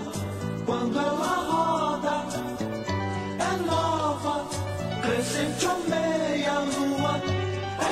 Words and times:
quando 0.66 1.00
ela 1.00 1.36
roda, 1.50 2.26
é 3.40 3.58
nova, 3.66 4.48
crescente 5.02 5.66
ou 5.66 5.78
cheia. 5.88 6.37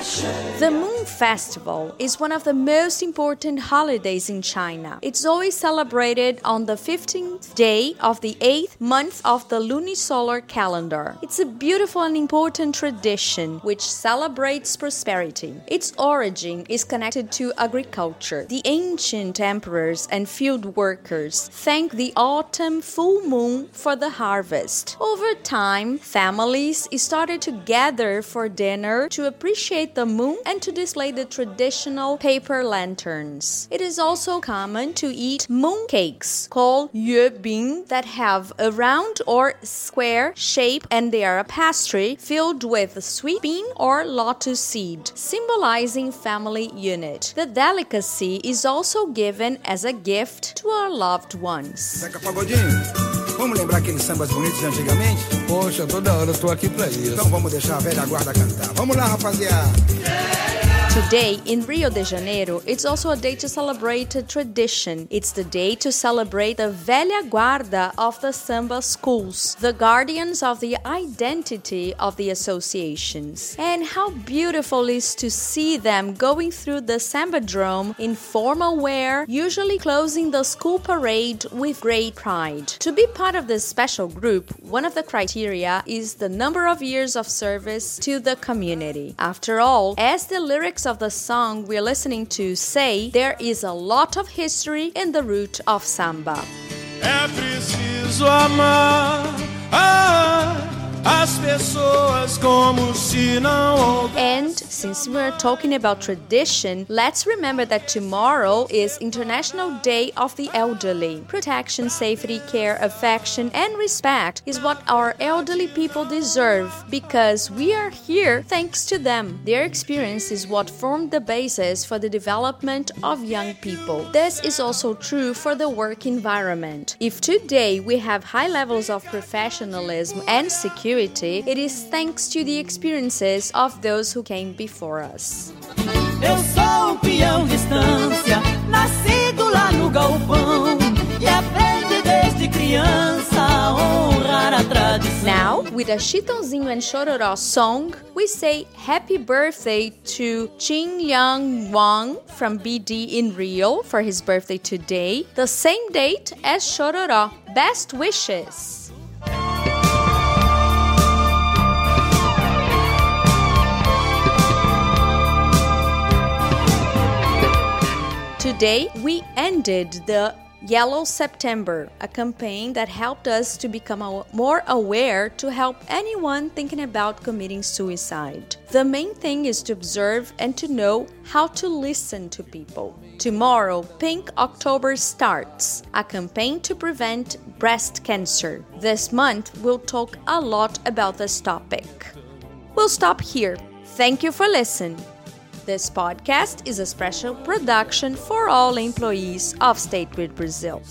The 0.06 0.70
Moon 0.70 1.04
Festival 1.06 1.96
is 1.98 2.20
one 2.20 2.32
of 2.32 2.44
the 2.44 2.54
most 2.54 3.02
important 3.02 3.60
holidays 3.60 4.30
in 4.30 4.44
China. 4.44 5.00
It's 5.02 5.26
always 5.26 5.56
celebrated 5.56 6.40
on 6.44 6.68
the 6.68 6.76
15th 6.76 7.56
day 7.56 7.96
of 8.00 8.22
the 8.22 8.36
8th 8.40 8.80
month 8.80 9.20
of 9.26 9.50
the 9.50 9.60
lunisolar 9.60 10.48
calendar. 10.48 11.18
It's 11.24 11.40
a 11.40 11.46
beautiful 11.46 12.04
and 12.04 12.16
important 12.16 12.76
tradition 12.76 13.58
which 13.60 13.82
celebrates 13.82 14.76
prosperity. 14.78 15.56
Its 15.66 15.92
origin 15.98 16.68
is 16.70 16.84
connected 16.84 17.32
to 17.34 17.52
agriculture. 17.58 18.46
The 18.46 18.62
ancient 18.66 19.40
emperors 19.40 20.08
and 20.12 20.30
field 20.30 20.76
workers 20.76 21.48
thank 21.52 21.94
the 21.94 22.14
autumn 22.16 22.82
full 22.82 23.28
moon 23.28 23.70
for 23.72 23.96
the 23.96 24.12
harvest. 24.12 24.98
Over 25.00 25.34
time, 25.42 25.98
families 25.98 26.88
started 27.02 27.42
to 27.42 27.52
gather 27.52 28.22
for 28.22 28.48
dinner 28.48 29.10
to 29.10 29.26
appreciate 29.26 29.95
the 29.96 30.06
moon 30.06 30.38
and 30.46 30.62
to 30.62 30.72
display 30.72 31.12
the 31.12 31.26
traditional 31.26 32.18
paper 32.18 32.64
lanterns. 32.64 33.68
It 33.72 33.82
is 33.82 33.98
also 33.98 34.40
common 34.40 34.94
to 34.96 35.08
eat 35.08 35.50
moon 35.50 35.88
cakes 35.88 36.48
called 36.50 36.92
yuebing 36.94 37.88
that 37.88 38.06
have 38.06 38.54
a 38.60 38.72
round 38.72 39.22
or 39.26 39.56
square 39.64 40.34
shape 40.36 40.86
and 40.92 41.12
they 41.12 41.24
are 41.24 41.40
a 41.40 41.44
pastry 41.44 42.18
filled 42.20 42.64
with 42.64 43.04
sweet 43.04 43.42
bean 43.42 43.66
or 43.78 44.06
lotus 44.06 44.60
seed, 44.60 45.12
symbolizing 45.16 46.12
family 46.12 46.72
unit. 46.76 47.34
The 47.36 47.46
delicacy 47.46 48.42
is 48.44 48.66
also 48.66 49.08
given 49.08 49.60
as 49.64 49.86
a 49.86 49.94
gift 49.94 50.58
to 50.58 50.68
our 50.70 50.90
loved 50.90 51.36
ones. 51.36 52.04
Vamos 53.38 53.60
lembrar 53.60 53.78
aqueles 53.78 54.02
sambas 54.02 54.30
bonitos 54.30 54.60
de 54.60 54.66
antigamente? 54.66 55.24
Poxa, 55.48 55.86
toda 55.86 56.14
hora 56.14 56.32
eu 56.32 56.38
tô 56.38 56.50
aqui 56.50 56.70
pra 56.70 56.88
isso. 56.88 57.14
Então 57.14 57.30
vamos 57.30 57.52
deixar 57.52 57.78
a 57.78 57.80
velha 57.80 58.06
guarda 58.06 58.34
cantar. 58.34 58.74
Vamos 58.74 58.96
lá, 58.96 59.06
rapaziada. 59.06 60.65
Today 60.96 61.42
in 61.46 61.66
Rio 61.66 61.90
de 61.90 62.06
Janeiro, 62.06 62.62
it's 62.66 62.86
also 62.86 63.10
a 63.10 63.18
day 63.18 63.36
to 63.36 63.50
celebrate 63.50 64.16
a 64.16 64.24
tradition. 64.24 65.10
It's 65.12 65.34
the 65.34 65.44
day 65.44 65.76
to 65.76 65.92
celebrate 65.92 66.56
the 66.56 66.72
Velha 66.72 67.30
Guarda 67.30 67.94
of 67.98 68.22
the 68.22 68.32
Samba 68.32 68.82
schools, 68.82 69.58
the 69.60 69.74
guardians 69.74 70.42
of 70.42 70.62
the 70.62 70.78
identity 70.86 71.94
of 71.96 72.16
the 72.16 72.30
associations. 72.30 73.58
And 73.60 73.84
how 73.84 74.12
beautiful 74.12 74.88
is 74.88 75.16
to 75.16 75.30
see 75.30 75.76
them 75.76 76.14
going 76.14 76.52
through 76.52 76.82
the 76.82 76.94
Sambadrome 76.94 78.00
in 78.00 78.16
formal 78.16 78.78
wear, 78.78 79.26
usually 79.28 79.78
closing 79.78 80.32
the 80.32 80.44
school 80.44 80.80
parade 80.80 81.44
with 81.52 81.82
great 81.82 82.16
pride. 82.16 82.70
To 82.80 82.94
be 82.94 83.06
part 83.08 83.36
of 83.36 83.48
this 83.48 83.66
special 83.66 84.08
group, 84.08 84.50
one 84.62 84.86
of 84.86 84.96
the 84.96 85.04
criteria 85.04 85.84
is 85.86 86.14
the 86.16 86.30
number 86.30 86.66
of 86.66 86.82
years 86.82 87.18
of 87.18 87.28
service 87.28 88.00
to 88.00 88.18
the 88.18 88.38
community. 88.38 89.14
After 89.20 89.60
all, 89.60 89.96
as 89.98 90.28
the 90.28 90.40
lyrics 90.40 90.85
of 90.86 91.00
the 91.00 91.10
song 91.10 91.66
we're 91.66 91.82
listening 91.82 92.26
to 92.28 92.56
say, 92.56 93.10
there 93.10 93.36
is 93.40 93.64
a 93.64 93.72
lot 93.72 94.18
of 94.18 94.28
history 94.30 94.92
in 94.96 95.12
the 95.12 95.24
root 95.24 95.60
of 95.66 95.84
samba. 95.84 96.44
É. 99.72 100.75
as 101.06 101.38
pessoas 101.38 102.38
como 102.40 102.94
se 102.96 103.40
não 103.40 104.10
And 104.18 104.58
since 104.58 105.08
we're 105.08 105.36
talking 105.38 105.76
about 105.76 106.02
tradition, 106.02 106.86
let's 106.90 107.28
remember 107.28 107.64
that 107.66 107.88
tomorrow 107.88 108.66
is 108.70 108.98
International 109.00 109.72
Day 109.82 110.12
of 110.18 110.36
the 110.36 110.50
Elderly. 110.54 111.24
Protection, 111.28 111.90
safety, 111.90 112.42
care, 112.48 112.78
affection, 112.82 113.52
and 113.54 113.78
respect 113.78 114.42
is 114.46 114.60
what 114.60 114.82
our 114.88 115.16
elderly 115.20 115.68
people 115.68 116.06
deserve 116.06 116.74
because 116.90 117.52
we 117.52 117.74
are 117.74 117.92
here 117.92 118.42
thanks 118.42 118.86
to 118.86 118.98
them. 118.98 119.40
Their 119.46 119.64
experience 119.64 120.32
is 120.32 120.48
what 120.48 120.70
formed 120.70 121.12
the 121.12 121.22
basis 121.22 121.86
for 121.86 122.00
the 122.00 122.10
development 122.10 122.92
of 123.04 123.24
young 123.24 123.54
people. 123.56 124.04
This 124.12 124.40
is 124.44 124.60
also 124.60 124.96
true 124.96 125.34
for 125.34 125.54
the 125.56 125.70
work 125.70 126.06
environment. 126.06 126.98
If 127.00 127.22
today 127.22 127.80
we 127.80 128.00
have 128.00 128.24
high 128.24 128.48
levels 128.48 128.90
of 128.90 129.06
professionalism 129.06 130.24
and 130.28 130.52
security, 130.52 130.95
it 130.98 131.58
is 131.58 131.84
thanks 131.90 132.30
to 132.30 132.44
the 132.44 132.58
experiences 132.58 133.52
of 133.54 133.82
those 133.82 134.14
who 134.14 134.24
came 134.24 134.54
before 134.54 135.02
us. 135.02 135.54
Eu 136.22 136.38
sou 136.38 136.94
um 136.94 136.98
peão 136.98 137.46
nascido 138.70 139.50
lá 139.50 139.72
no 139.72 139.90
galpão, 139.90 140.78
e 141.20 141.28
aprende 141.28 142.02
desde 142.02 142.48
criança 142.48 143.42
a 143.42 143.74
honrar 143.74 144.54
a 144.54 144.64
tradição. 144.64 145.24
Now, 145.24 145.62
with 145.72 145.90
a 145.90 145.98
Chitãozinho 145.98 146.68
and 146.68 146.82
Chororó 146.82 147.36
song, 147.38 147.94
we 148.16 148.28
say 148.28 148.66
happy 148.76 149.18
birthday 149.18 149.92
to 150.18 150.50
Jin 150.58 151.00
Yang 151.00 151.72
Wang 151.72 152.18
from 152.28 152.58
BD 152.58 153.14
in 153.14 153.36
Rio 153.36 153.84
for 153.84 154.02
his 154.02 154.22
birthday 154.22 154.58
today, 154.58 155.26
the 155.36 155.48
same 155.48 155.90
date 155.92 156.34
as 156.44 156.64
Chororó. 156.64 157.32
Best 157.54 157.94
wishes! 157.94 158.85
Today, 168.56 168.88
we 169.04 169.22
ended 169.36 169.92
the 170.06 170.34
Yellow 170.66 171.04
September, 171.04 171.90
a 172.00 172.08
campaign 172.08 172.72
that 172.72 172.88
helped 172.88 173.28
us 173.28 173.58
to 173.58 173.68
become 173.68 174.24
more 174.32 174.64
aware 174.68 175.28
to 175.28 175.52
help 175.52 175.76
anyone 175.90 176.50
thinking 176.52 176.84
about 176.84 177.22
committing 177.22 177.62
suicide. 177.62 178.56
The 178.72 178.86
main 178.86 179.14
thing 179.14 179.44
is 179.44 179.62
to 179.64 179.74
observe 179.74 180.32
and 180.40 180.56
to 180.56 180.70
know 180.70 181.06
how 181.26 181.48
to 181.48 181.68
listen 181.68 182.30
to 182.30 182.44
people. 182.44 182.98
Tomorrow, 183.18 183.84
Pink 184.00 184.32
October 184.38 184.96
starts, 184.96 185.84
a 185.94 186.02
campaign 186.02 186.62
to 186.62 186.76
prevent 186.76 187.36
breast 187.60 188.06
cancer. 188.06 188.64
This 188.80 189.12
month, 189.12 189.52
we'll 189.58 189.80
talk 189.80 190.18
a 190.28 190.40
lot 190.40 190.80
about 190.88 191.18
this 191.18 191.42
topic. 191.42 192.08
We'll 192.74 192.88
stop 192.88 193.20
here. 193.20 193.58
Thank 193.84 194.24
you 194.24 194.32
for 194.32 194.48
listening. 194.48 195.04
This 195.66 195.90
podcast 195.90 196.68
is 196.68 196.78
a 196.78 196.86
special 196.86 197.34
production 197.34 198.16
for 198.16 198.50
all 198.50 198.78
employees 198.78 199.56
of 199.62 199.80
State 199.80 200.12
Grid 200.12 200.36
Brazil. 200.36 200.84